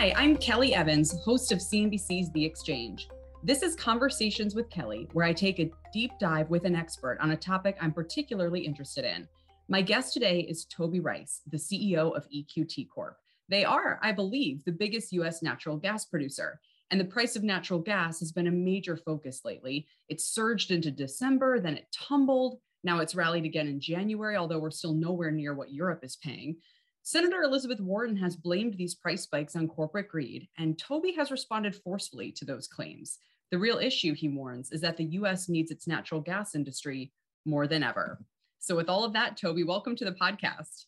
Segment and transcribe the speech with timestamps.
[0.00, 3.06] Hi, I'm Kelly Evans, host of CNBC's The Exchange.
[3.42, 7.32] This is Conversations with Kelly, where I take a deep dive with an expert on
[7.32, 9.28] a topic I'm particularly interested in.
[9.68, 13.18] My guest today is Toby Rice, the CEO of EQT Corp.
[13.50, 16.58] They are, I believe, the biggest US natural gas producer.
[16.90, 19.86] And the price of natural gas has been a major focus lately.
[20.08, 22.58] It surged into December, then it tumbled.
[22.82, 26.56] Now it's rallied again in January, although we're still nowhere near what Europe is paying.
[27.02, 31.74] Senator Elizabeth Warren has blamed these price spikes on corporate greed, and Toby has responded
[31.74, 33.18] forcefully to those claims.
[33.50, 37.12] The real issue, he warns, is that the US needs its natural gas industry
[37.46, 38.22] more than ever.
[38.58, 40.84] So, with all of that, Toby, welcome to the podcast.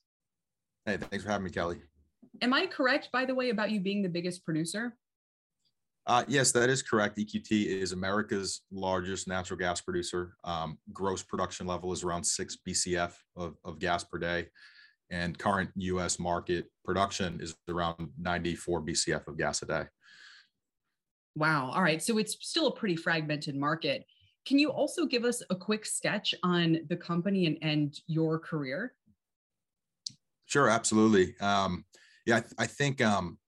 [0.84, 1.81] Hey, thanks for having me, Kelly.
[2.42, 4.94] Am I correct, by the way, about you being the biggest producer?
[6.06, 7.17] Uh, yes, that is correct.
[7.17, 10.34] EQT is America's largest natural gas producer.
[10.44, 14.48] Um, gross production level is around six BCF of, of gas per day.
[15.13, 19.85] And current US market production is around 94 BCF of gas a day.
[21.37, 21.71] Wow.
[21.71, 22.03] All right.
[22.03, 24.05] So it's still a pretty fragmented market.
[24.47, 28.95] Can you also give us a quick sketch on the company and, and your career?
[30.47, 31.35] Sure, absolutely.
[31.41, 31.85] Um,
[32.27, 33.39] yeah, I, th- I think um,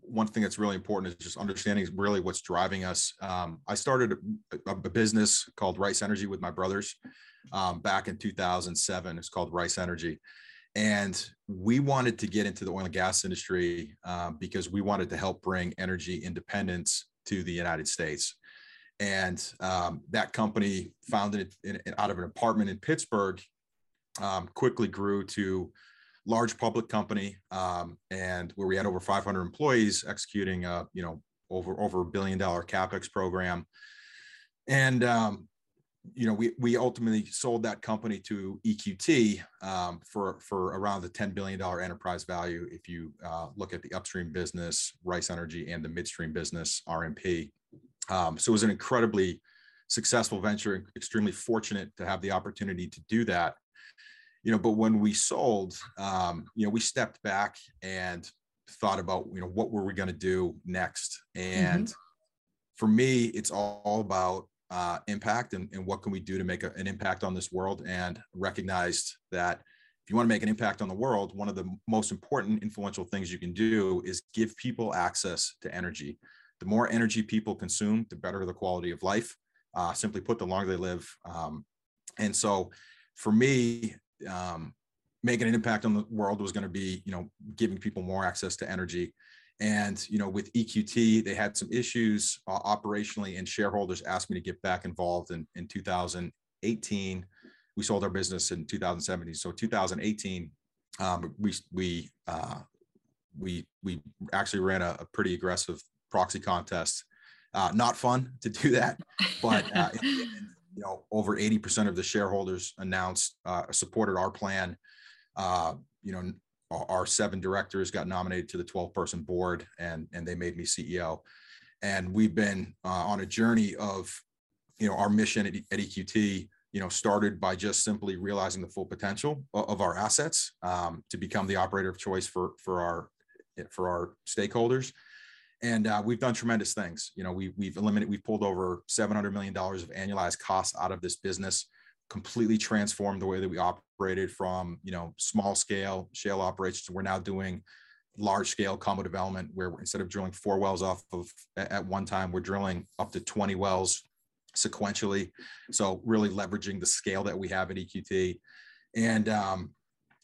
[0.00, 3.14] one thing that's really important is just understanding really what's driving us.
[3.22, 4.18] Um, I started
[4.52, 6.96] a, a, business called Rice Energy with my brothers
[7.52, 9.18] um, back in 2007.
[9.18, 10.20] It's called Rice Energy.
[10.74, 15.10] And we wanted to get into the oil and gas industry uh, because we wanted
[15.10, 18.36] to help bring energy independence to the United States.
[18.98, 23.40] And um, that company, founded in, in, out of an apartment in Pittsburgh,
[24.20, 25.72] um, quickly grew to
[26.26, 31.20] large public company, um, and where we had over 500 employees executing, a, you know,
[31.50, 33.66] over over a billion dollar capex program,
[34.68, 35.48] and um,
[36.14, 41.08] you know, we we ultimately sold that company to EQT um, for for around the
[41.08, 42.66] 10 billion dollar enterprise value.
[42.70, 47.50] If you uh, look at the upstream business, Rice Energy, and the midstream business, RMP,
[48.10, 49.40] um, so it was an incredibly
[49.88, 50.84] successful venture.
[50.96, 53.54] Extremely fortunate to have the opportunity to do that
[54.42, 58.28] you know, but when we sold, um, you know, we stepped back and
[58.80, 61.22] thought about, you know, what were we going to do next?
[61.34, 61.92] And mm-hmm.
[62.76, 66.62] for me, it's all about uh, impact and, and, what can we do to make
[66.62, 70.48] a, an impact on this world and recognized that if you want to make an
[70.48, 74.22] impact on the world, one of the most important influential things you can do is
[74.32, 76.18] give people access to energy.
[76.60, 79.36] The more energy people consume, the better the quality of life.
[79.74, 81.06] Uh, simply put, the longer they live.
[81.30, 81.64] Um,
[82.18, 82.70] and so
[83.14, 83.94] for me,
[84.28, 84.74] um,
[85.22, 88.24] making an impact on the world was going to be, you know, giving people more
[88.24, 89.12] access to energy.
[89.62, 94.34] And you know, with EQT, they had some issues uh, operationally, and shareholders asked me
[94.34, 95.30] to get back involved.
[95.30, 97.24] In in 2018,
[97.76, 99.34] we sold our business in 2017.
[99.34, 100.50] So 2018,
[100.98, 102.56] um, we we uh,
[103.38, 104.00] we we
[104.32, 105.80] actually ran a, a pretty aggressive
[106.10, 107.04] proxy contest.
[107.54, 108.98] Uh, not fun to do that,
[109.40, 110.26] but uh, you
[110.74, 114.76] know, over 80% of the shareholders announced, uh, supported our plan.
[115.36, 116.32] Uh, you know,
[116.88, 120.64] our, seven directors got nominated to the 12 person board and, and they made me
[120.64, 121.20] CEO.
[121.82, 124.12] And we've been uh, on a journey of,
[124.78, 128.68] you know, our mission at, at, EQT, you know, started by just simply realizing the
[128.68, 132.80] full potential of, of our assets um, to become the operator of choice for, for
[132.80, 133.08] our,
[133.70, 134.92] for our stakeholders
[135.62, 137.12] and uh, we've done tremendous things.
[137.14, 141.00] You know, we, we've eliminated, we've pulled over $700 million of annualized costs out of
[141.00, 141.66] this business,
[142.12, 146.90] completely transformed the way that we operated from, you know, small scale shale operations.
[146.90, 147.62] We're now doing
[148.18, 151.26] large scale combo development where instead of drilling four wells off of
[151.56, 154.02] at one time, we're drilling up to 20 wells
[154.54, 155.30] sequentially.
[155.70, 158.38] So really leveraging the scale that we have at EQT.
[158.94, 159.70] And, um,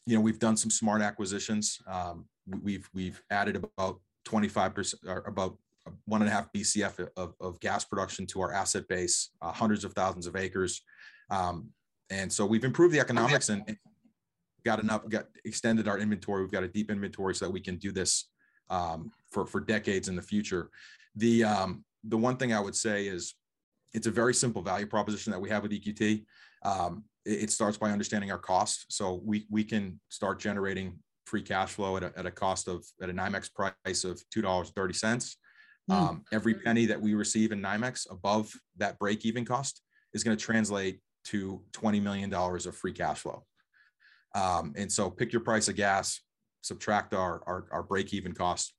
[0.05, 1.79] you know, we've done some smart acquisitions.
[1.91, 2.27] Um,
[2.61, 5.57] we've, we've added about 25% or about
[6.05, 9.83] one and a half BCF of, of gas production to our asset base, uh, hundreds
[9.83, 10.83] of thousands of acres.
[11.31, 11.71] Um,
[12.09, 13.77] and so we've improved the economics and
[14.65, 16.41] got enough, got extended our inventory.
[16.41, 18.29] We've got a deep inventory so that we can do this
[18.69, 20.69] um, for, for decades in the future.
[21.15, 23.35] The, um, the one thing I would say is
[23.93, 26.25] it's a very simple value proposition that we have with EQT.
[26.63, 28.85] Um, it, it starts by understanding our costs.
[28.89, 32.83] So we, we can start generating free cash flow at a, at a cost of
[33.01, 35.37] at a NYMEX price of two dollars thirty cents.
[35.89, 35.93] Mm.
[35.93, 39.81] Um, every penny that we receive in NYMEX above that break even cost
[40.13, 40.99] is going to translate
[41.31, 43.45] to twenty million dollars of free cash flow.
[44.35, 46.21] Um, and so, pick your price of gas,
[46.61, 48.73] subtract our our, our break even cost,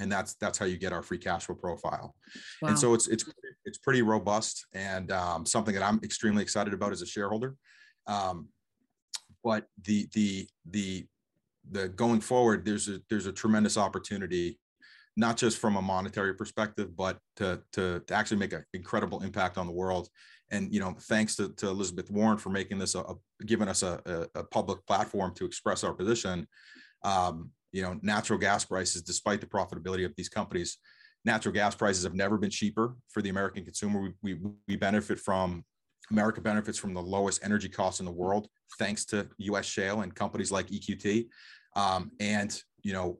[0.00, 2.14] and that's that's how you get our free cash flow profile.
[2.62, 2.70] Wow.
[2.70, 3.24] And so it's it's
[3.64, 7.56] it's pretty robust and um, something that I'm extremely excited about as a shareholder.
[8.06, 8.48] Um,
[9.42, 11.06] but the the the
[11.70, 14.58] the going forward, there's a there's a tremendous opportunity,
[15.16, 19.58] not just from a monetary perspective, but to to, to actually make an incredible impact
[19.58, 20.08] on the world.
[20.50, 23.14] And you know, thanks to, to Elizabeth Warren for making this a, a
[23.46, 26.46] giving us a, a, public platform to express our position.
[27.02, 30.78] Um, you know, natural gas prices, despite the profitability of these companies,
[31.24, 34.00] natural gas prices have never been cheaper for the American consumer.
[34.00, 35.64] We, we, we benefit from
[36.10, 38.48] America benefits from the lowest energy costs in the world,
[38.78, 39.64] thanks to U.S.
[39.64, 41.26] shale and companies like EQT.
[41.76, 43.18] Um, and you know,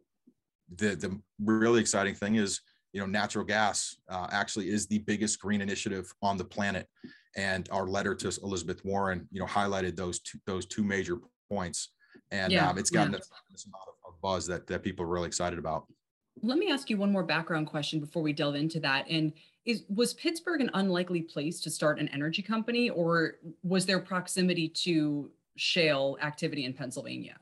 [0.77, 2.61] the the really exciting thing is,
[2.94, 6.88] you know, natural gas uh, actually is the biggest green initiative on the planet.
[7.37, 11.19] And our letter to Elizabeth Warren, you know, highlighted those two those two major
[11.50, 11.91] points,
[12.31, 13.19] and yeah, um, it's gotten yeah.
[13.50, 15.87] this amount of buzz that that people are really excited about.
[16.43, 19.06] Let me ask you one more background question before we delve into that.
[19.11, 19.32] And
[19.67, 24.69] is was Pittsburgh an unlikely place to start an energy company, or was there proximity
[24.85, 27.37] to shale activity in Pennsylvania?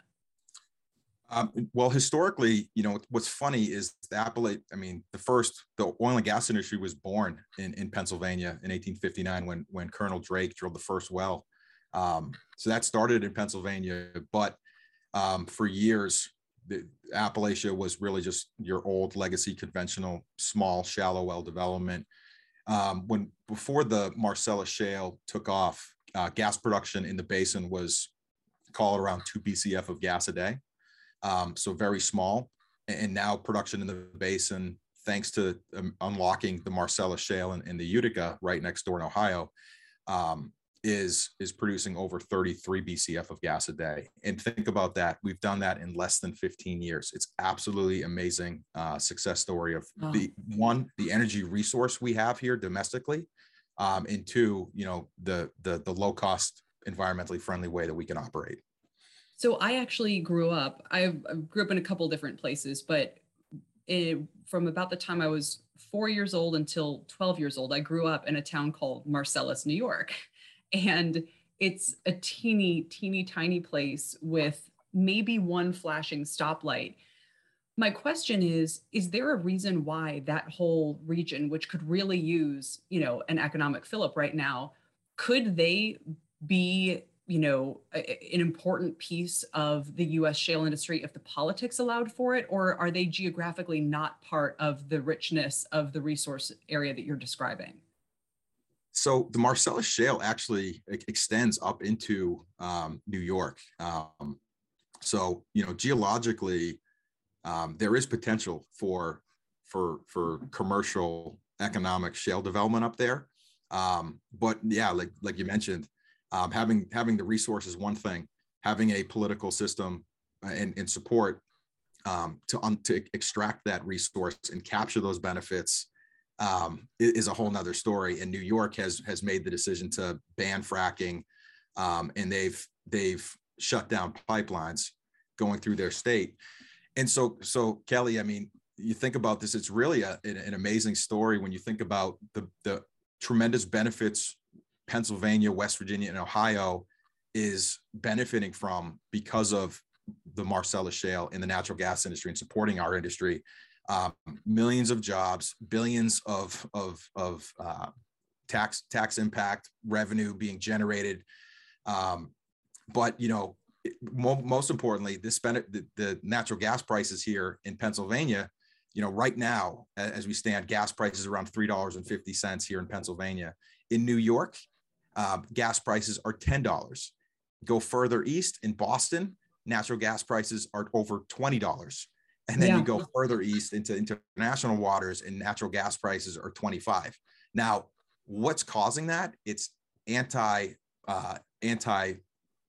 [1.32, 4.60] Um, well, historically, you know, what's funny is the Appalachia.
[4.72, 8.70] I mean, the first the oil and gas industry was born in, in Pennsylvania in
[8.70, 11.46] 1859 when when Colonel Drake drilled the first well.
[11.94, 14.56] Um, so that started in Pennsylvania, but
[15.14, 16.30] um, for years,
[16.68, 22.06] the Appalachia was really just your old legacy conventional small shallow well development.
[22.66, 28.10] Um, when before the Marcellus Shale took off, uh, gas production in the basin was
[28.72, 30.58] called around two BCF of gas a day,
[31.22, 32.50] um, so very small.
[32.88, 37.86] And now production in the basin, thanks to um, unlocking the Marcellus Shale and, the
[37.86, 39.50] Utica right next door in Ohio,
[40.08, 40.52] um,
[40.84, 44.08] is is producing over 33 BCF of gas a day.
[44.24, 45.18] And think about that.
[45.22, 47.12] We've done that in less than 15 years.
[47.14, 50.10] It's absolutely amazing uh, success story of oh.
[50.10, 53.22] the one, the energy resource we have here domestically,
[53.78, 58.04] um, and two, you know, the the the low cost, environmentally friendly way that we
[58.04, 58.58] can operate.
[59.42, 60.86] So I actually grew up.
[60.92, 61.08] I
[61.50, 63.18] grew up in a couple different places, but
[63.88, 67.80] it, from about the time I was four years old until 12 years old, I
[67.80, 70.14] grew up in a town called Marcellus, New York
[70.72, 71.24] and
[71.58, 76.94] it's a teeny, teeny, tiny place with maybe one flashing stoplight.
[77.76, 82.78] My question is Is there a reason why that whole region, which could really use,
[82.90, 84.74] you know, an economic fillip right now,
[85.16, 85.98] could they
[86.46, 91.78] be, you know, a, an important piece of the US shale industry if the politics
[91.78, 92.46] allowed for it?
[92.48, 97.16] Or are they geographically not part of the richness of the resource area that you're
[97.16, 97.74] describing?
[98.92, 103.58] so the Marcellus Shale actually extends up into um, New York.
[103.80, 104.38] Um,
[105.00, 106.78] so you know, geologically,
[107.44, 109.22] um, there is potential for
[109.64, 113.28] for for commercial economic shale development up there.
[113.70, 115.88] Um, but yeah, like like you mentioned,
[116.32, 118.26] um, having having the resources one thing,
[118.62, 120.04] having a political system
[120.44, 121.40] uh, and, and support
[122.06, 125.88] um, to to extract that resource and capture those benefits
[126.38, 128.20] um, is a whole nother story.
[128.20, 131.22] And New York has has made the decision to ban fracking,
[131.76, 133.30] um, and they've they've
[133.60, 134.88] shut down pipelines
[135.38, 136.34] going through their state.
[136.96, 140.94] And so so Kelly, I mean, you think about this, it's really a, an amazing
[140.94, 142.82] story when you think about the the
[143.20, 144.36] tremendous benefits
[144.88, 146.86] Pennsylvania, West Virginia, and Ohio
[147.34, 149.80] is benefiting from because of
[150.34, 153.42] the Marcellus Shale in the natural gas industry and supporting our industry
[153.88, 154.12] um,
[154.46, 157.86] millions of jobs, billions of of of uh,
[158.48, 161.22] tax tax impact revenue being generated.
[161.86, 162.32] Um,
[162.92, 163.56] but you know,
[164.00, 168.48] mo- most importantly, this the, the natural gas prices here in Pennsylvania.
[168.94, 172.66] You know, right now, as we stand, gas prices around three dollars and fifty cents
[172.66, 173.54] here in Pennsylvania.
[173.90, 174.56] In New York,
[175.16, 177.12] uh, gas prices are ten dollars.
[177.64, 182.08] Go further east in Boston, natural gas prices are over twenty dollars
[182.48, 182.76] and then yeah.
[182.78, 187.16] you go further east into international waters and natural gas prices are 25
[187.54, 187.86] now
[188.26, 189.70] what's causing that it's
[190.06, 190.68] anti
[191.08, 192.14] uh, anti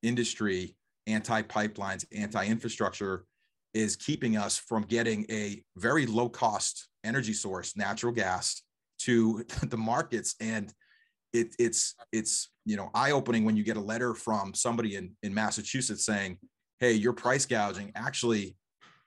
[0.02, 0.76] industry
[1.08, 3.26] anti pipelines anti infrastructure
[3.74, 8.62] is keeping us from getting a very low cost energy source natural gas
[9.00, 10.74] to the markets and
[11.34, 15.16] it, it's it's you know eye opening when you get a letter from somebody in
[15.24, 16.38] in massachusetts saying
[16.80, 18.56] hey you're price gouging actually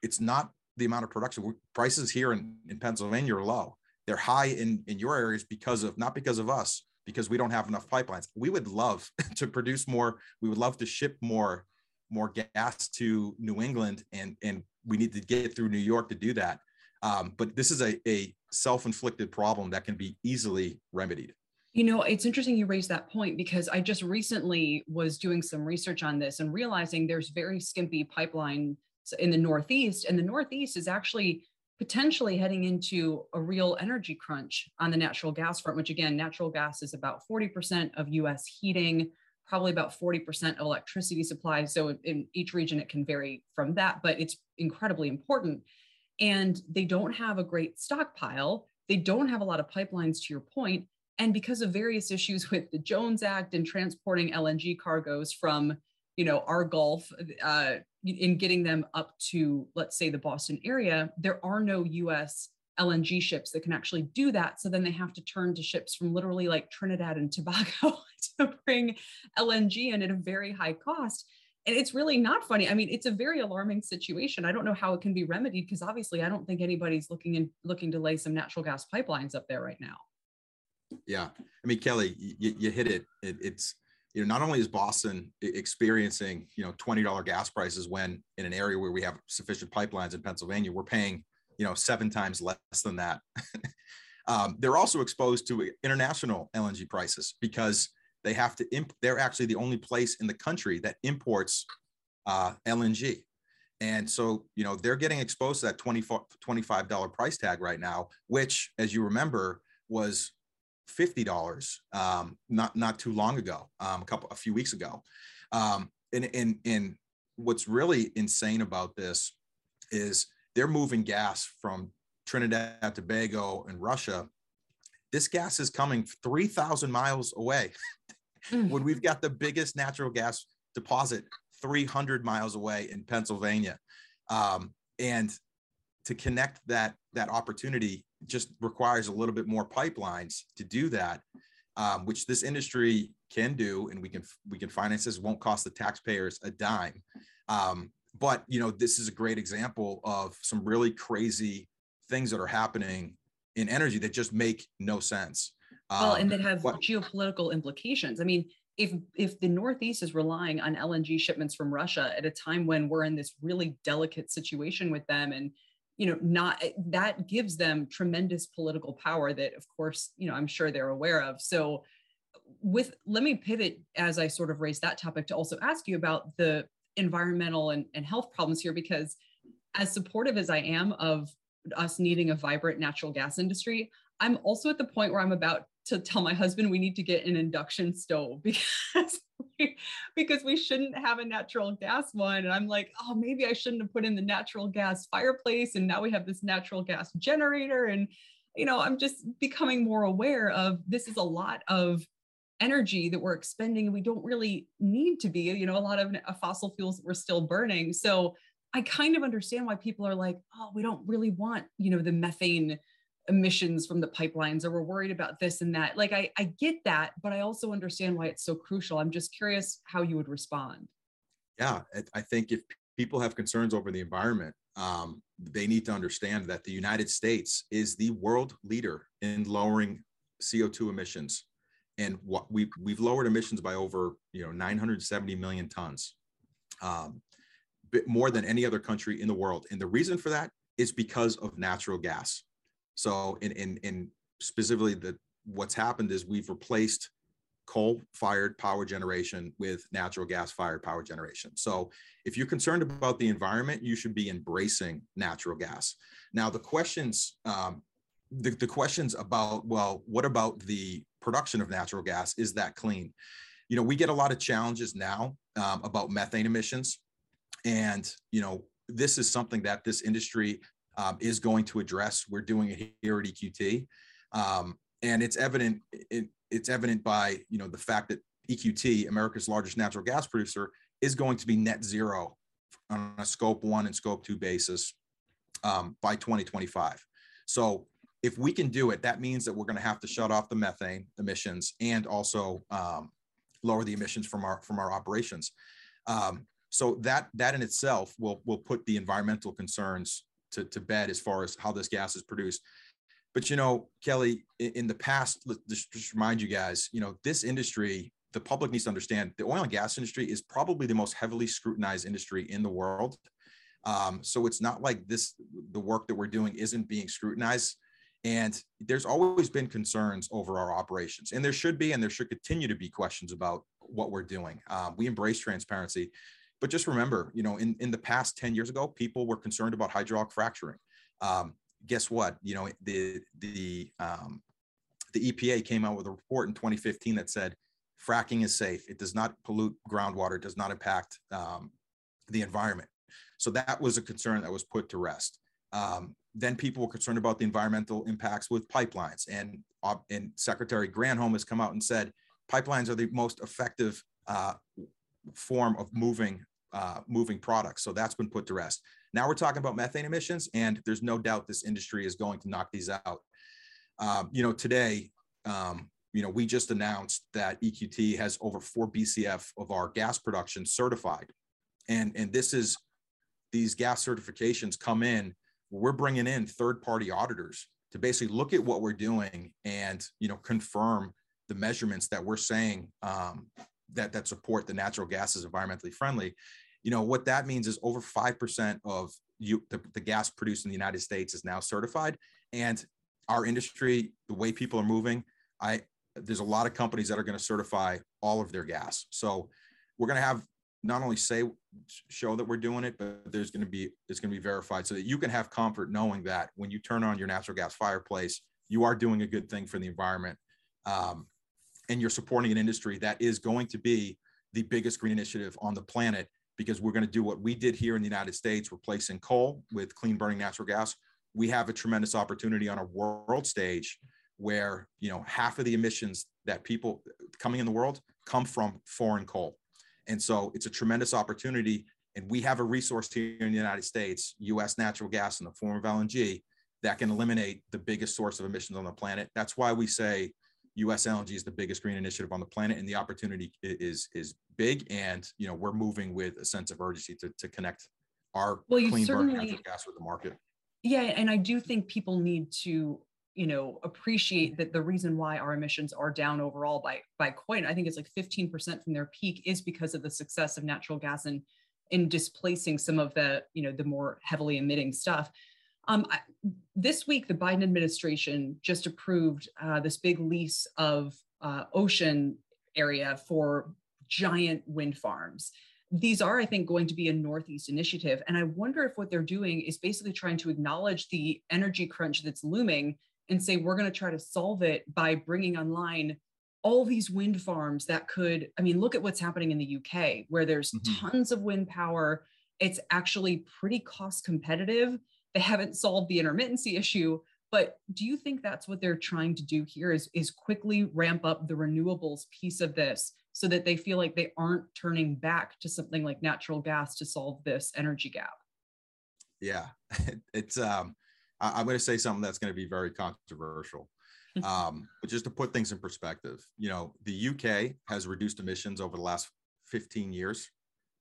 [0.02, 1.54] it's not the amount of production.
[1.74, 3.76] Prices here in, in Pennsylvania are low.
[4.06, 7.50] They're high in, in your areas because of not because of us, because we don't
[7.50, 8.28] have enough pipelines.
[8.36, 10.18] We would love to produce more.
[10.40, 11.64] We would love to ship more
[12.08, 16.14] more gas to New England, and and we need to get through New York to
[16.14, 16.60] do that.
[17.02, 21.34] Um, but this is a, a self-inflicted problem that can be easily remedied.
[21.76, 25.62] You know, it's interesting you raised that point because I just recently was doing some
[25.62, 28.78] research on this and realizing there's very skimpy pipeline
[29.18, 31.42] in the Northeast, and the Northeast is actually
[31.78, 36.48] potentially heading into a real energy crunch on the natural gas front, which again, natural
[36.48, 39.10] gas is about 40% of US heating,
[39.46, 41.66] probably about 40% of electricity supply.
[41.66, 45.60] So in each region, it can vary from that, but it's incredibly important.
[46.20, 48.66] And they don't have a great stockpile.
[48.88, 50.86] They don't have a lot of pipelines, to your point.
[51.18, 55.76] And because of various issues with the Jones Act and transporting LNG cargoes from,
[56.16, 57.10] you know, our Gulf
[57.42, 62.48] uh, in getting them up to, let's say, the Boston area, there are no US
[62.78, 64.60] LNG ships that can actually do that.
[64.60, 67.64] So then they have to turn to ships from literally like Trinidad and Tobago
[68.38, 68.96] to bring
[69.38, 71.26] LNG in at a very high cost.
[71.66, 72.68] And it's really not funny.
[72.68, 74.44] I mean, it's a very alarming situation.
[74.44, 77.34] I don't know how it can be remedied because obviously I don't think anybody's looking
[77.34, 79.96] in looking to lay some natural gas pipelines up there right now.
[81.06, 81.28] Yeah.
[81.38, 83.04] I mean, Kelly, you, you hit it.
[83.22, 83.36] it.
[83.40, 83.74] It's,
[84.14, 88.54] you know, not only is Boston experiencing, you know, $20 gas prices when in an
[88.54, 91.22] area where we have sufficient pipelines in Pennsylvania, we're paying,
[91.58, 93.20] you know, seven times less than that.
[94.28, 97.90] um, they're also exposed to international LNG prices because
[98.24, 101.66] they have to, imp- they're actually the only place in the country that imports
[102.26, 103.22] uh, LNG.
[103.80, 108.08] And so, you know, they're getting exposed to that 24, $25 price tag right now,
[108.28, 110.32] which, as you remember, was
[110.86, 115.02] fifty dollars um, not not too long ago, um, a couple a few weeks ago.
[115.52, 116.94] Um, and and and
[117.36, 119.34] what's really insane about this
[119.90, 121.90] is they're moving gas from
[122.26, 124.28] Trinidad, and Tobago, and Russia.
[125.12, 127.72] This gas is coming three thousand miles away.
[128.50, 128.68] mm.
[128.70, 131.24] when we've got the biggest natural gas deposit
[131.62, 133.78] 300 miles away in Pennsylvania.
[134.30, 135.30] Um, and
[136.06, 141.20] to connect that that opportunity just requires a little bit more pipelines to do that,
[141.76, 145.18] um, which this industry can do, and we can we can finance this.
[145.18, 147.02] Won't cost the taxpayers a dime.
[147.48, 151.68] Um, but you know, this is a great example of some really crazy
[152.08, 153.16] things that are happening
[153.56, 155.52] in energy that just make no sense.
[155.90, 158.20] Um, well, and that have what, geopolitical implications.
[158.20, 158.44] I mean,
[158.78, 162.88] if if the Northeast is relying on LNG shipments from Russia at a time when
[162.88, 165.50] we're in this really delicate situation with them, and
[165.96, 170.34] you know not eh, that gives them tremendous political power that of course you know
[170.34, 171.40] i'm sure they're aware of.
[171.40, 171.84] So
[172.62, 175.96] with let me pivot as i sort of raise that topic to also ask you
[175.96, 176.64] about the
[176.96, 179.16] environmental and, and health problems here because
[179.74, 181.30] as supportive as i am of
[181.76, 185.66] us needing a vibrant natural gas industry i'm also at the point where i'm about
[185.86, 189.20] to tell my husband we need to get an induction stove because
[189.58, 189.76] we,
[190.14, 192.38] because we shouldn't have a natural gas one.
[192.38, 195.86] And i'm like oh maybe i shouldn't have put in the natural gas fireplace and
[195.86, 197.86] now we have this natural gas generator.
[197.86, 198.08] And
[198.56, 202.06] you know i'm just becoming more aware of this is a lot of
[202.60, 205.98] energy that we're expending and we don't really need to be you know a lot
[205.98, 207.92] of uh, fossil fuels we're still burning.
[207.92, 208.34] So
[208.74, 211.98] i kind of understand why people are like oh we don't really want you know
[211.98, 212.78] the methane
[213.28, 215.96] emissions from the pipelines or we're worried about this and that.
[215.96, 218.98] Like I, I get that but i also understand why it's so crucial.
[218.98, 220.88] I'm just curious how you would respond.
[221.58, 221.80] Yeah
[222.14, 222.60] i think if
[222.96, 227.64] people have concerns over the environment um, they need to understand that the united states
[227.70, 230.02] is the world leader in lowering
[230.42, 231.46] co2 emissions.
[231.98, 236.14] And what we, we've lowered emissions by over you know 970 million tons
[236.82, 237.22] um,
[238.06, 239.66] more than any other country in the world.
[239.70, 242.42] And the reason for that is because of natural gas
[242.96, 244.08] so in in, in
[244.40, 247.10] specifically the what's happened is we've replaced
[247.66, 251.50] coal fired power generation with natural gas fired power generation.
[251.56, 251.90] So
[252.24, 255.96] if you're concerned about the environment, you should be embracing natural gas.
[256.32, 257.82] Now the questions um,
[258.30, 263.12] the, the questions about well what about the production of natural gas is that clean
[263.68, 266.98] you know we get a lot of challenges now um, about methane emissions
[267.64, 270.60] and you know this is something that this industry
[270.96, 272.24] um, is going to address.
[272.28, 273.86] We're doing it here at EQT,
[274.32, 275.80] um, and it's evident.
[275.92, 280.70] It, it's evident by you know the fact that EQT, America's largest natural gas producer,
[281.00, 282.36] is going to be net zero
[282.90, 284.94] on a scope one and scope two basis
[285.64, 287.04] um, by 2025.
[287.46, 287.86] So
[288.22, 290.48] if we can do it, that means that we're going to have to shut off
[290.48, 293.10] the methane emissions and also um,
[293.62, 295.52] lower the emissions from our from our operations.
[296.06, 301.10] Um, So that that in itself will will put the environmental concerns to, to bed
[301.10, 302.62] as far as how this gas is produced.
[303.34, 307.16] But you know, Kelly, in, in the past, just, just remind you guys, you know,
[307.22, 310.94] this industry, the public needs to understand the oil and gas industry is probably the
[310.94, 313.16] most heavily scrutinized industry in the world.
[313.84, 315.34] Um, so it's not like this,
[315.70, 317.76] the work that we're doing isn't being scrutinized.
[318.24, 322.28] And there's always been concerns over our operations, and there should be, and there should
[322.28, 324.60] continue to be questions about what we're doing.
[324.68, 326.10] Um, we embrace transparency,
[326.60, 329.74] but just remember, you know, in, in the past 10 years ago, people were concerned
[329.74, 330.78] about hydraulic fracturing.
[331.20, 331.54] Um,
[331.86, 332.36] guess what?
[332.42, 334.42] You know, the the um,
[335.12, 337.54] the EPA came out with a report in 2015 that said
[338.06, 338.88] fracking is safe.
[338.88, 340.36] It does not pollute groundwater.
[340.36, 341.70] It does not impact um,
[342.28, 342.88] the environment.
[343.38, 345.38] So that was a concern that was put to rest.
[345.72, 350.88] Um, then people were concerned about the environmental impacts with pipelines, and uh, and Secretary
[350.88, 352.12] Granholm has come out and said
[352.50, 354.54] pipelines are the most effective uh,
[355.34, 357.82] form of moving uh, moving products.
[357.82, 358.82] So that's been put to rest.
[359.14, 362.50] Now we're talking about methane emissions, and there's no doubt this industry is going to
[362.50, 363.20] knock these out.
[363.98, 365.10] Um, you know, today,
[365.46, 370.18] um, you know, we just announced that EQT has over four BCF of our gas
[370.18, 371.26] production certified,
[371.88, 372.76] and and this is
[373.52, 375.34] these gas certifications come in.
[375.70, 380.36] We're bringing in third-party auditors to basically look at what we're doing and you know
[380.36, 381.14] confirm
[381.48, 383.46] the measurements that we're saying um,
[383.92, 386.34] that that support the natural gas is environmentally friendly
[386.82, 390.70] you know what that means is over 5% of you the, the gas produced in
[390.70, 392.16] the united states is now certified.
[392.52, 392.82] And
[393.28, 395.24] our industry the way people are moving
[395.60, 395.80] i
[396.14, 399.06] there's a lot of companies that are going to certify all of their gas.
[399.10, 399.50] So
[399.98, 400.42] we're going to have
[400.82, 401.42] not only say
[402.08, 404.86] show that we're doing it but there's going to be it's going to be verified
[404.86, 407.74] so that you can have comfort knowing that when you turn on your natural gas
[407.74, 410.38] fireplace you are doing a good thing for the environment.
[410.86, 411.26] Um,
[411.88, 414.16] and you're supporting an industry that is going to be
[414.52, 417.74] the biggest green initiative on the planet because we're going to do what we did
[417.74, 420.94] here in the United States, replacing coal with clean burning natural gas.
[421.34, 423.98] We have a tremendous opportunity on a world stage
[424.38, 427.02] where you know half of the emissions that people
[427.38, 429.56] coming in the world come from foreign coal.
[430.08, 431.84] And so it's a tremendous opportunity.
[432.16, 435.52] And we have a resource here in the United States, US natural gas in the
[435.52, 436.42] form of LNG,
[436.82, 439.28] that can eliminate the biggest source of emissions on the planet.
[439.34, 440.32] That's why we say
[440.76, 444.34] US LNG is the biggest green initiative on the planet, and the opportunity is is
[444.56, 444.86] big.
[444.90, 447.88] And you know, we're moving with a sense of urgency to, to connect
[448.34, 450.34] our well, clean burning natural gas with the market.
[450.82, 453.00] Yeah, and I do think people need to
[453.34, 457.66] you know appreciate that the reason why our emissions are down overall by by quite
[457.66, 460.98] i think it's like 15% from their peak is because of the success of natural
[460.98, 461.42] gas and
[461.90, 465.30] in displacing some of the you know the more heavily emitting stuff
[465.88, 466.20] um, I,
[466.74, 472.36] this week, the Biden administration just approved uh, this big lease of uh, ocean
[472.76, 473.70] area for
[474.08, 475.52] giant wind farms.
[475.90, 478.22] These are, I think, going to be a Northeast initiative.
[478.26, 482.22] And I wonder if what they're doing is basically trying to acknowledge the energy crunch
[482.22, 482.96] that's looming
[483.28, 486.16] and say, we're going to try to solve it by bringing online
[486.62, 490.26] all these wind farms that could, I mean, look at what's happening in the UK,
[490.28, 491.08] where there's mm-hmm.
[491.08, 492.24] tons of wind power.
[492.58, 494.98] It's actually pretty cost competitive
[495.36, 497.20] they haven't solved the intermittency issue
[497.52, 501.26] but do you think that's what they're trying to do here is is quickly ramp
[501.26, 505.60] up the renewables piece of this so that they feel like they aren't turning back
[505.60, 508.38] to something like natural gas to solve this energy gap?
[509.42, 509.66] Yeah
[510.32, 510.96] it's um
[511.38, 513.90] I, am going to say something that's going to be very controversial.
[514.42, 518.82] Um, but just to put things in perspective you know the uk has reduced emissions
[518.82, 519.30] over the last
[519.68, 520.50] 15 years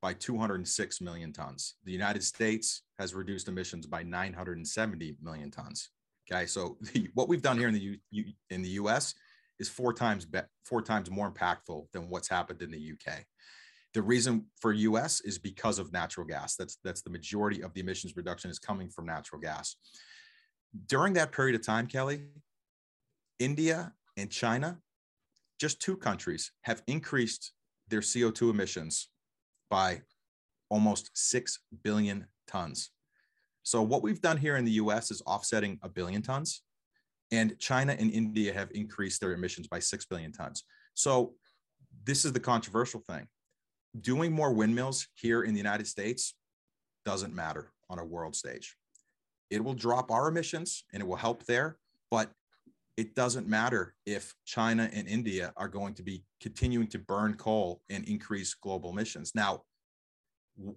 [0.06, 1.78] by 206 million tons.
[1.84, 5.90] The United States has reduced emissions by 970 million tons.
[6.32, 9.16] Okay, so the, what we've done here in the U, U, in the U.S.
[9.58, 13.14] is four times be, four times more impactful than what's happened in the U.K.
[13.96, 15.22] The reason for U.S.
[15.22, 16.56] is because of natural gas.
[16.56, 19.76] That's that's the majority of the emissions reduction is coming from natural gas.
[20.86, 22.22] During that period of time, Kelly,
[23.40, 24.78] India and China,
[25.60, 27.54] just two countries, have increased
[27.90, 29.10] their CO2 emissions
[29.70, 30.02] by
[30.70, 32.92] almost 6 billion tons.
[33.64, 36.62] So, what we've done here in the US is offsetting a billion tons,
[37.32, 40.64] and China and India have increased their emissions by 6 billion tons.
[40.94, 41.34] So,
[42.04, 43.28] this is the controversial thing.
[44.00, 46.36] Doing more windmills here in the United States
[47.06, 48.76] doesn't matter on a world stage.
[49.50, 51.78] It will drop our emissions and it will help there,
[52.12, 52.32] but
[52.98, 57.82] it doesn't matter if China and India are going to be continuing to burn coal
[57.90, 59.34] and increase global emissions.
[59.36, 59.64] Now,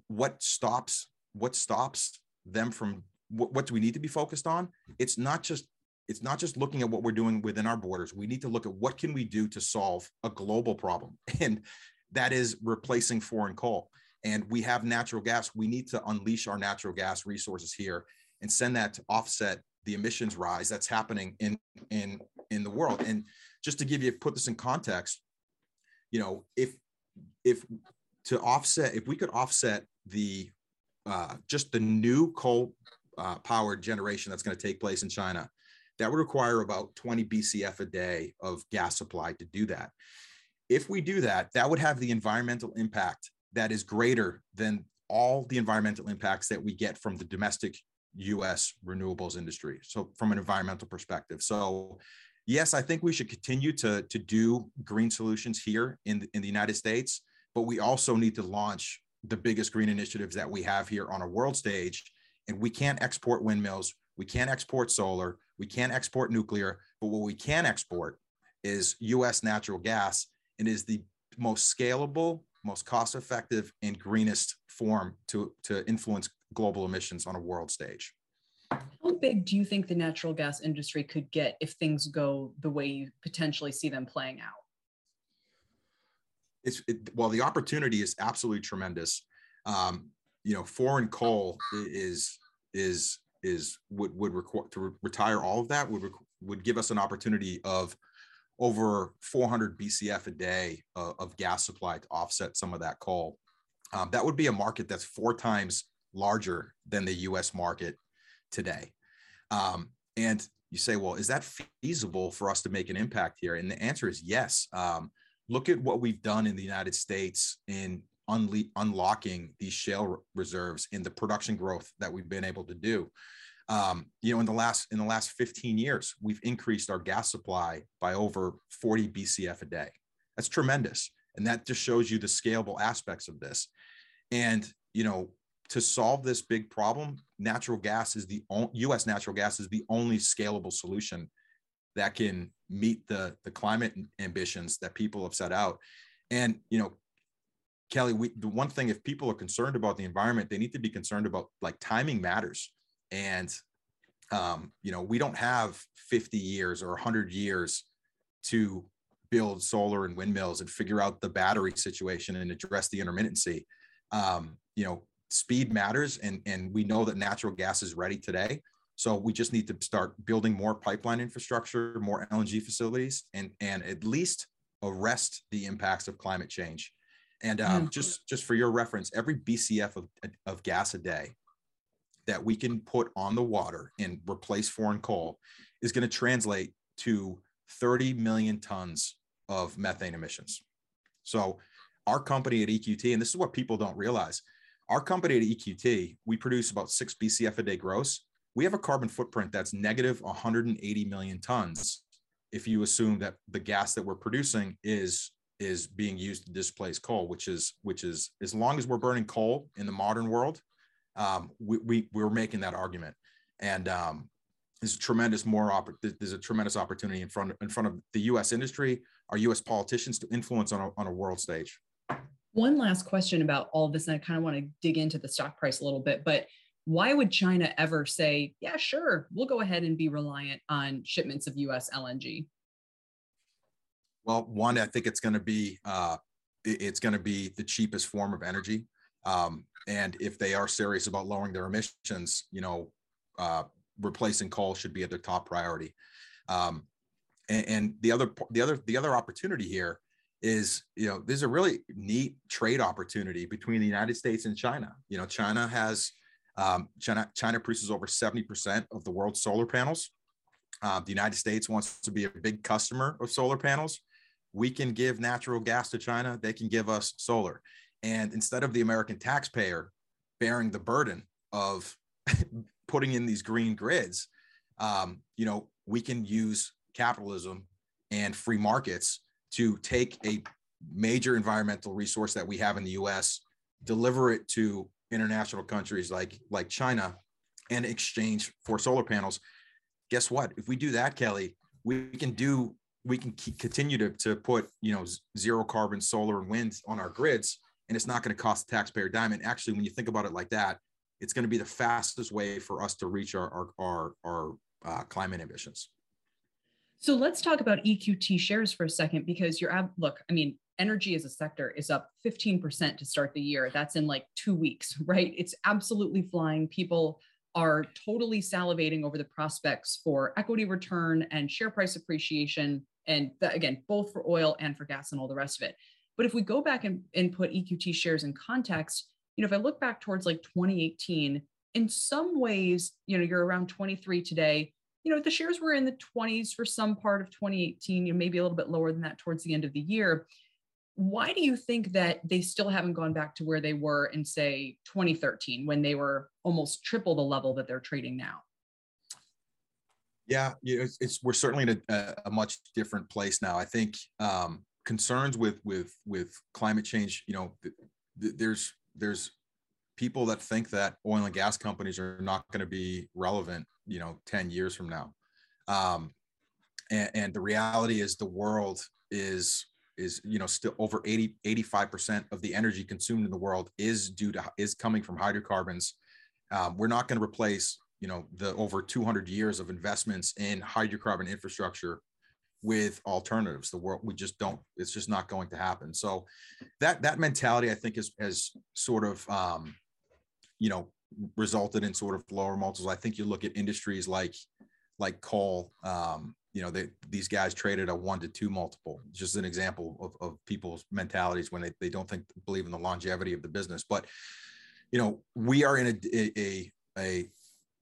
[0.08, 4.68] what stops what stops them from what, what do we need to be focused on?
[4.98, 5.66] It's not just
[6.08, 8.14] it's not just looking at what we're doing within our borders.
[8.14, 11.60] We need to look at what can we do to solve a global problem, and
[12.12, 13.90] that is replacing foreign coal.
[14.24, 15.54] and we have natural gas.
[15.54, 18.04] We need to unleash our natural gas resources here
[18.40, 21.58] and send that to offset the emissions rise that's happening in
[21.90, 22.20] in
[22.50, 23.02] in the world.
[23.06, 23.24] And
[23.64, 25.22] just to give you put this in context,
[26.10, 26.74] you know, if
[27.42, 27.64] if
[28.26, 30.50] to offset, if we could offset the
[31.06, 32.74] uh, just the new coal
[33.16, 35.48] uh, powered generation that's going to take place in China,
[35.98, 39.90] that would require about 20 BCF a day of gas supply to do that.
[40.68, 45.46] If we do that, that would have the environmental impact that is greater than all
[45.48, 47.78] the environmental impacts that we get from the domestic
[48.16, 49.80] US renewables industry.
[49.82, 51.42] So from an environmental perspective.
[51.42, 51.98] So
[52.46, 56.42] yes, I think we should continue to, to do green solutions here in the, in
[56.42, 57.22] the United States,
[57.54, 61.22] but we also need to launch the biggest green initiatives that we have here on
[61.22, 62.10] a world stage.
[62.48, 67.22] And we can't export windmills, we can't export solar, we can't export nuclear, but what
[67.22, 68.18] we can export
[68.64, 70.26] is US natural gas
[70.58, 71.02] and is the
[71.36, 77.40] most scalable, most cost effective, and greenest form to, to influence global emissions on a
[77.40, 78.14] world stage.
[78.70, 82.70] How big do you think the natural gas industry could get if things go the
[82.70, 84.52] way you potentially see them playing out?
[86.64, 89.24] It's it, well, the opportunity is absolutely tremendous.
[89.64, 90.10] Um,
[90.44, 92.38] you know, foreign coal is
[92.74, 96.10] is is would would require to re- retire all of that would
[96.42, 97.96] would give us an opportunity of
[98.58, 103.38] over 400 BCF a day uh, of gas supply to offset some of that coal.
[103.92, 107.54] Um, that would be a market that's four times larger than the U.S.
[107.54, 107.96] market
[108.50, 108.92] today.
[109.50, 111.44] Um, and you say, well, is that
[111.82, 113.56] feasible for us to make an impact here?
[113.56, 114.68] And the answer is yes.
[114.72, 115.10] Um,
[115.48, 120.86] look at what we've done in the United States in unle- unlocking these shale reserves
[120.92, 123.10] in the production growth that we've been able to do.
[123.70, 127.30] Um, you know, in the last in the last 15 years, we've increased our gas
[127.30, 129.88] supply by over 40 BCF a day.
[130.36, 133.68] That's tremendous, and that just shows you the scalable aspects of this.
[134.30, 135.28] And you know,
[135.70, 139.06] to solve this big problem, natural gas is the U.S.
[139.06, 141.30] natural gas is the only scalable solution
[141.96, 145.78] that can meet the the climate ambitions that people have set out.
[146.30, 146.98] And you know,
[147.90, 150.78] Kelly, we, the one thing, if people are concerned about the environment, they need to
[150.78, 152.72] be concerned about like timing matters.
[153.10, 153.50] And,
[154.30, 157.84] um, you know, we don't have 50 years or 100 years
[158.44, 158.84] to
[159.30, 163.64] build solar and windmills and figure out the battery situation and address the intermittency.
[164.12, 166.18] Um, you know, speed matters.
[166.18, 168.62] And, and we know that natural gas is ready today.
[168.96, 173.84] So we just need to start building more pipeline infrastructure, more LNG facilities, and, and
[173.84, 174.48] at least
[174.82, 176.92] arrest the impacts of climate change
[177.42, 177.90] and um, mm.
[177.90, 180.08] just just for your reference, every BCF of,
[180.46, 181.34] of gas a day
[182.26, 185.38] that we can put on the water and replace foreign coal
[185.80, 187.38] is going to translate to
[187.80, 189.16] 30 million tons
[189.48, 190.62] of methane emissions.
[191.22, 191.58] So
[192.06, 194.42] our company at EQT, and this is what people don't realize,
[194.88, 198.24] our company at EQT, we produce about six BCF a day gross.
[198.54, 202.02] We have a carbon footprint that's negative 180 million tons.
[202.52, 206.98] If you assume that the gas that we're producing is is being used to displace
[206.98, 210.60] coal, which is which is as long as we're burning coal in the modern world,
[211.16, 213.14] um, we, we we're making that argument,
[213.60, 214.30] and um,
[214.80, 218.20] there's a tremendous more opp- there's a tremendous opportunity in front in front of the
[218.20, 218.52] U.S.
[218.52, 219.60] industry, our U.S.
[219.60, 221.78] politicians to influence on a, on a world stage.
[222.52, 225.28] One last question about all this, and I kind of want to dig into the
[225.28, 226.46] stock price a little bit, but
[226.84, 231.46] why would China ever say, yeah, sure, we'll go ahead and be reliant on shipments
[231.46, 232.46] of US LNG?
[234.24, 236.16] Well, one, I think it's going to be uh,
[236.64, 238.84] it's going to be the cheapest form of energy,
[239.24, 242.90] um, and if they are serious about lowering their emissions, you know,
[243.38, 243.64] uh,
[244.00, 245.94] replacing coal should be at their top priority.
[246.48, 246.84] Um,
[247.48, 250.00] and, and the other the other the other opportunity here
[250.40, 254.94] is you know there's a really neat trade opportunity between the United States and China.
[255.08, 256.12] You know, China has
[256.56, 260.10] um, China China produces over 70% of the world's solar panels.
[260.80, 264.00] Uh, the United States wants to be a big customer of solar panels
[264.52, 267.60] we can give natural gas to China, they can give us solar.
[268.02, 269.90] And instead of the American taxpayer
[270.40, 271.96] bearing the burden of
[272.88, 274.28] putting in these green grids,
[274.78, 277.66] um, you know, we can use capitalism
[278.10, 279.20] and free markets
[279.52, 280.42] to take a
[280.92, 283.40] major environmental resource that we have in the US,
[283.84, 287.16] deliver it to international countries like like China
[287.70, 289.40] and exchange for solar panels.
[290.10, 290.52] Guess what?
[290.56, 294.70] If we do that, Kelly, we can do we can keep, continue to, to put
[294.80, 295.04] you know
[295.36, 297.58] zero carbon solar and wind on our grids
[297.88, 300.26] and it's not going to cost the taxpayer dime and actually when you think about
[300.26, 300.78] it like that
[301.20, 304.52] it's going to be the fastest way for us to reach our our our, our
[304.84, 305.90] uh, climate ambitions
[306.98, 311.14] so let's talk about eqt shares for a second because you're look i mean energy
[311.14, 313.70] as a sector is up 15% to start the year.
[313.72, 315.34] That's in like two weeks, right?
[315.36, 316.68] It's absolutely flying.
[316.68, 317.20] People
[317.54, 322.82] are totally salivating over the prospects for equity return and share price appreciation.
[323.06, 325.76] And the, again, both for oil and for gas and all the rest of it.
[326.16, 329.52] But if we go back and, and put EQT shares in context, you know, if
[329.52, 331.42] I look back towards like 2018,
[331.74, 334.72] in some ways, you know, you're around 23 today.
[335.08, 338.18] You know, the shares were in the 20s for some part of 2018, you know,
[338.18, 340.26] maybe a little bit lower than that towards the end of the year.
[340.96, 344.22] Why do you think that they still haven't gone back to where they were in
[344.22, 348.42] say 2013 when they were almost triple the level that they're trading now?
[350.26, 353.56] Yeah it's, it's we're certainly in a, a, much different place now.
[353.56, 357.74] I think um, concerns with with with climate change you know th-
[358.20, 359.30] th- there's there's
[359.96, 363.98] people that think that oil and gas companies are not going to be relevant you
[363.98, 365.14] know 10 years from now.
[365.66, 366.14] Um,
[366.90, 372.24] and, and the reality is the world is is you know still over 80 85%
[372.30, 375.94] of the energy consumed in the world is due to is coming from hydrocarbons.
[376.50, 380.60] Um, we're not going to replace you know the over 200 years of investments in
[380.60, 382.00] hydrocarbon infrastructure
[382.62, 383.70] with alternatives.
[383.70, 385.92] The world we just don't it's just not going to happen.
[385.92, 386.26] So
[386.80, 389.74] that that mentality i think is has sort of um,
[390.58, 390.88] you know
[391.36, 394.34] resulted in sort of lower multiples i think you look at industries like
[394.98, 399.00] like coal um, you know, they, these guys traded a one to two multiple.
[399.12, 402.78] Just an example of, of people's mentalities when they, they don't think believe in the
[402.78, 403.84] longevity of the business.
[403.88, 404.06] But
[404.90, 407.28] you know, we are in a a a,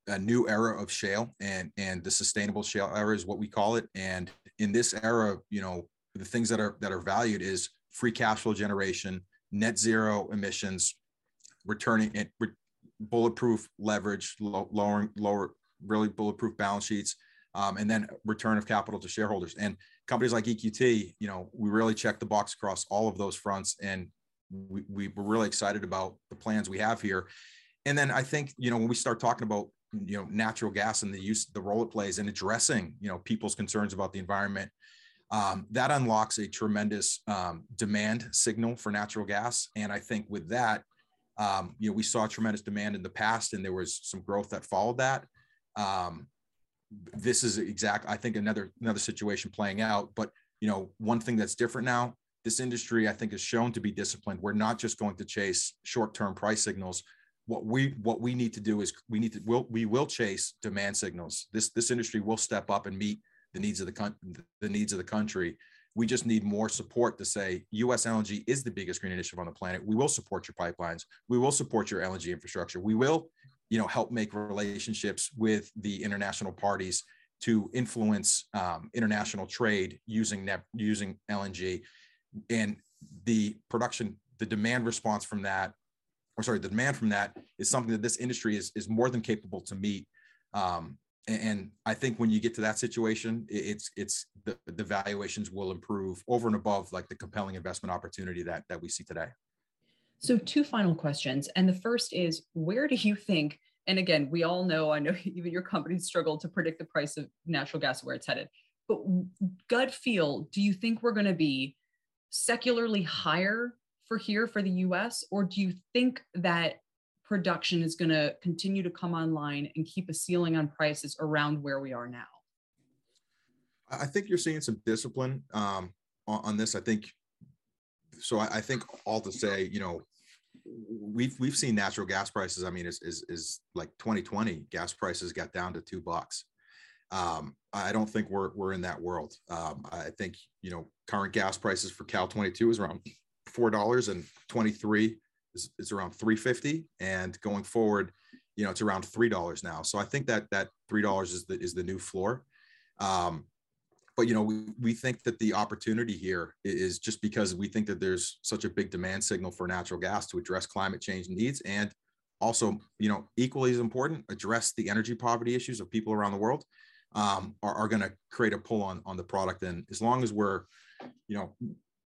[0.08, 3.76] a new era of shale, and and the sustainable shale era is what we call
[3.76, 3.88] it.
[3.94, 8.12] And in this era, you know, the things that are that are valued is free
[8.12, 10.96] cash flow generation, net zero emissions,
[11.64, 12.30] returning it,
[13.00, 15.52] bulletproof leverage, low, lowering lower
[15.84, 17.16] really bulletproof balance sheets
[17.54, 19.54] um, and then return of capital to shareholders.
[19.58, 23.34] And companies like EQT, you know, we really check the box across all of those
[23.34, 24.08] fronts, and
[24.50, 27.26] we, we were really excited about the plans we have here.
[27.86, 29.68] And then I think, you know, when we start talking about
[30.04, 33.18] you know natural gas and the use the role it plays in addressing you know
[33.18, 34.70] people's concerns about the environment
[35.30, 40.48] um, that unlocks a tremendous um, demand signal for natural gas and i think with
[40.48, 40.82] that
[41.38, 44.50] um, you know we saw tremendous demand in the past and there was some growth
[44.50, 45.24] that followed that.
[45.76, 46.28] Um,
[47.16, 51.34] this is exact i think another another situation playing out but you know one thing
[51.34, 52.14] that's different now
[52.46, 54.40] this industry i think is shown to be disciplined.
[54.40, 57.02] We're not just going to chase short-term price signals.
[57.46, 60.54] What we what we need to do is we need to will we will chase
[60.62, 61.48] demand signals.
[61.52, 63.18] This this industry will step up and meet
[63.52, 64.14] the needs of the
[64.60, 65.58] the needs of the country
[65.96, 69.46] we just need more support to say US LNG is the biggest green initiative on
[69.46, 69.84] the planet.
[69.84, 71.04] We will support your pipelines.
[71.28, 72.78] We will support your LNG infrastructure.
[72.78, 73.30] We will
[73.70, 77.02] you know help make relationships with the international parties
[77.40, 81.82] to influence um, international trade using net, using LNG,
[82.50, 82.76] and
[83.24, 85.72] the production, the demand response from that,
[86.36, 89.22] or sorry, the demand from that is something that this industry is is more than
[89.22, 90.06] capable to meet.
[90.52, 95.50] Um, and, I think when you get to that situation, it's it's the, the valuations
[95.50, 99.28] will improve over and above like the compelling investment opportunity that that we see today.
[100.18, 101.48] So, two final questions.
[101.56, 105.14] And the first is where do you think, and again, we all know, I know
[105.24, 108.48] even your company struggled to predict the price of natural gas where it's headed,
[108.88, 108.98] but
[109.68, 111.76] gut feel, do you think we're going to be
[112.30, 113.74] secularly higher
[114.08, 115.24] for here for the US?
[115.30, 116.80] Or do you think that
[117.26, 121.62] production is going to continue to come online and keep a ceiling on prices around
[121.62, 122.24] where we are now?
[123.90, 125.92] I think you're seeing some discipline um,
[126.26, 126.74] on, on, this.
[126.74, 127.06] I think
[128.18, 130.02] so I, I, think all to say, you know,
[130.90, 132.64] we've we've seen natural gas prices.
[132.64, 136.44] I mean, is is, is like 2020 gas prices got down to two bucks.
[137.12, 139.34] Um, I don't think we're we're in that world.
[139.48, 143.00] Um, I think you know current gas prices for Cal 22 is around
[143.46, 145.16] four dollars and 23
[145.56, 148.12] is, is around 350 and going forward
[148.56, 149.82] you know it's around three dollars now.
[149.82, 152.44] So i think that that three dollars is the is the new floor.
[152.98, 153.44] Um,
[154.16, 157.86] but you know we, we think that the opportunity here is just because we think
[157.86, 161.60] that there's such a big demand signal for natural gas to address climate change needs
[161.66, 161.90] and
[162.40, 166.38] also you know equally as important address the energy poverty issues of people around the
[166.38, 166.64] world
[167.14, 169.62] um, are, are going to create a pull on on the product.
[169.62, 170.62] And as long as we're
[171.28, 171.54] you know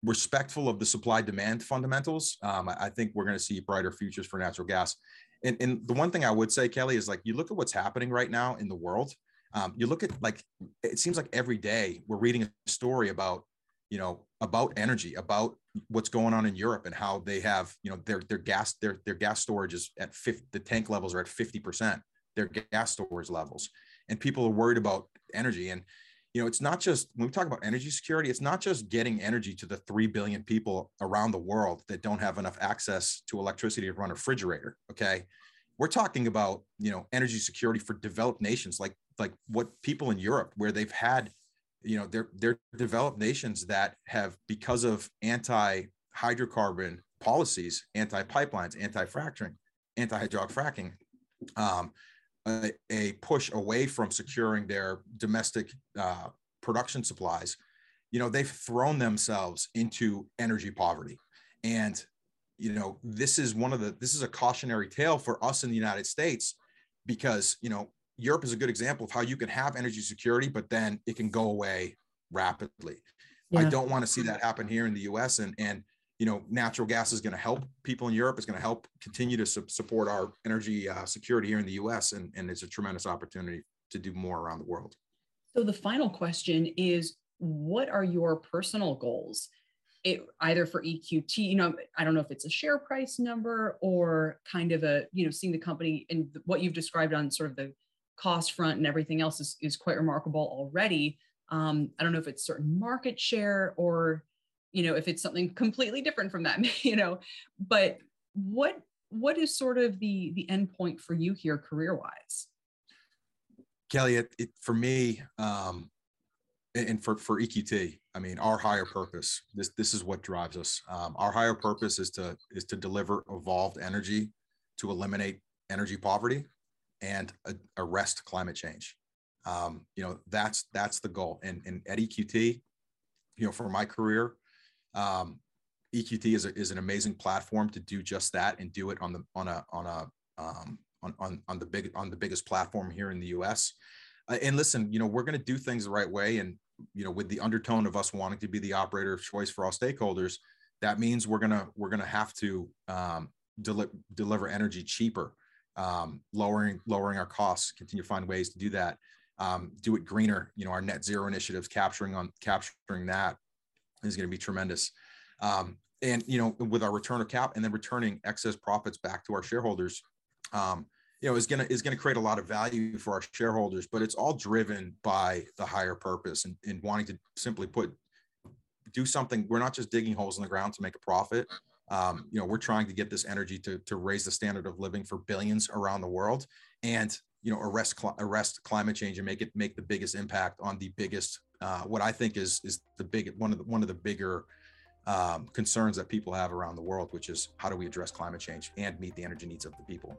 [0.07, 4.25] respectful of the supply demand fundamentals um, I, think we're going to see brighter futures
[4.25, 4.95] for natural gas.
[5.43, 7.71] And, and the one thing i would say kelly is like you look at what's
[7.71, 9.13] happening right now in the world
[9.53, 10.43] um, you look at like
[10.83, 13.43] it seems like every day we're reading a story about
[13.89, 15.55] you know about energy about
[15.89, 19.01] what's going on in europe and how they have you know their their gas their
[19.05, 22.01] their gas storage is at 50 the tank levels are at 50%
[22.37, 23.69] their gas storage levels.
[24.07, 25.69] And people are worried about energy.
[25.69, 25.81] And
[26.37, 29.19] you know, it's not just when we talk about energy security, it's not just getting
[29.19, 33.39] energy to the 3 billion people around the world that don't have enough access to
[33.39, 34.77] electricity to run a refrigerator.
[34.91, 35.23] Okay.
[35.79, 40.19] We're talking about, you know, energy security for developed nations like like what people in
[40.19, 41.31] Europe where they've had,
[41.81, 48.79] you know, they're they're developed nations that have because of anti hydrocarbon policies, anti pipelines,
[48.79, 49.55] anti fracturing,
[49.97, 50.91] anti hydraulic fracking,
[51.55, 51.93] um,
[52.47, 56.27] a, a, push away from securing their domestic uh,
[56.61, 57.57] production supplies,
[58.11, 61.17] you know, they've thrown themselves into energy poverty.
[61.63, 62.03] And,
[62.57, 65.69] you know, this is one of the, this is a cautionary tale for us in
[65.69, 66.55] the United States
[67.05, 70.47] because, you know, Europe is a good example of how you can have energy security,
[70.47, 71.97] but then it can go away
[72.31, 72.97] rapidly.
[73.51, 73.61] Yeah.
[73.61, 75.39] I don't want to see that happen here in the US.
[75.39, 75.83] And, and,
[76.19, 78.37] you know, natural gas is going to help people in Europe.
[78.37, 81.73] It's going to help continue to su- support our energy uh, security here in the
[81.73, 82.13] U.S.
[82.13, 84.95] And, and it's a tremendous opportunity to do more around the world.
[85.55, 89.49] So the final question is, what are your personal goals?
[90.03, 93.77] It, either for EQT, you know, I don't know if it's a share price number
[93.81, 97.51] or kind of a, you know, seeing the company and what you've described on sort
[97.51, 97.73] of the
[98.15, 101.19] cost front and everything else is, is quite remarkable already.
[101.49, 104.23] Um, I don't know if it's certain market share or
[104.77, 107.19] you know if it's something completely different from that you know
[107.67, 107.97] but
[108.33, 112.47] what what is sort of the the end point for you here career wise
[113.89, 115.89] kelly it, it, for me um
[116.75, 120.81] and for for eqt i mean our higher purpose this this is what drives us.
[120.89, 124.29] Um, our higher purpose is to is to deliver evolved energy
[124.77, 125.39] to eliminate
[125.71, 126.45] energy poverty
[127.01, 128.95] and uh, arrest climate change.
[129.45, 131.39] Um, you know that's that's the goal.
[131.41, 132.61] And, and at eqt
[133.37, 134.33] you know for my career
[134.97, 135.39] um,
[135.95, 139.13] EQT is, a, is an amazing platform to do just that and do it on
[139.13, 140.07] the on a on a
[140.37, 143.73] um, on, on on the big on the biggest platform here in the U.S.
[144.27, 146.55] Uh, and listen, you know we're going to do things the right way, and
[146.93, 149.63] you know with the undertone of us wanting to be the operator of choice for
[149.63, 150.37] all stakeholders,
[150.81, 153.29] that means we're gonna we're gonna have to um,
[153.61, 155.33] deli- deliver energy cheaper,
[155.77, 158.97] um, lowering lowering our costs, continue to find ways to do that,
[159.39, 160.51] um, do it greener.
[160.57, 163.37] You know our net zero initiatives, capturing on capturing that
[164.07, 164.91] is going to be tremendous.
[165.41, 169.25] Um, and you know, with our return of cap and then returning excess profits back
[169.25, 170.03] to our shareholders,
[170.53, 170.85] um,
[171.21, 173.87] you know, is going to is to create a lot of value for our shareholders.
[173.91, 177.93] But it's all driven by the higher purpose and, and wanting to simply put
[178.93, 179.45] do something.
[179.49, 181.47] We're not just digging holes in the ground to make a profit.
[181.89, 184.79] Um, you know, we're trying to get this energy to to raise the standard of
[184.79, 186.45] living for billions around the world,
[186.83, 190.77] and you know, arrest arrest climate change and make it make the biggest impact on
[190.77, 193.87] the biggest uh, what I think is is the big one of the one of
[193.87, 194.45] the bigger
[195.07, 198.41] um, concerns that people have around the world, which is how do we address climate
[198.41, 200.17] change and meet the energy needs of the people.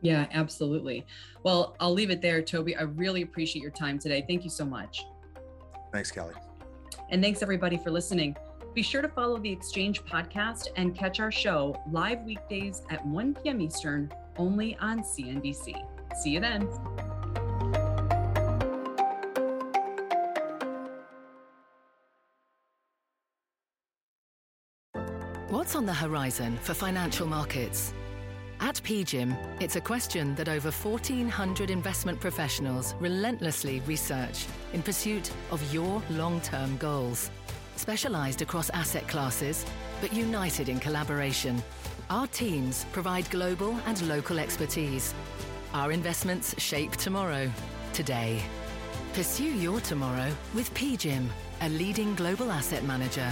[0.00, 1.06] Yeah, absolutely.
[1.44, 2.74] Well, I'll leave it there, Toby.
[2.74, 4.24] I really appreciate your time today.
[4.26, 5.04] Thank you so much.
[5.92, 6.34] Thanks, Kelly.
[7.10, 8.36] And thanks everybody for listening.
[8.74, 13.34] Be sure to follow the Exchange podcast and catch our show live weekdays at 1
[13.34, 13.60] p.m.
[13.60, 15.74] Eastern only on CNBC.
[16.14, 16.68] See you then.
[25.48, 27.92] What's on the horizon for financial markets?
[28.60, 35.60] At PGIM, it's a question that over 1,400 investment professionals relentlessly research in pursuit of
[35.74, 37.30] your long term goals.
[37.76, 39.66] Specialised across asset classes,
[40.00, 41.62] but united in collaboration,
[42.08, 45.12] our teams provide global and local expertise.
[45.74, 47.50] Our investments shape tomorrow,
[47.94, 48.42] today.
[49.14, 51.28] Pursue your tomorrow with PGIM,
[51.62, 53.30] a leading global asset manager.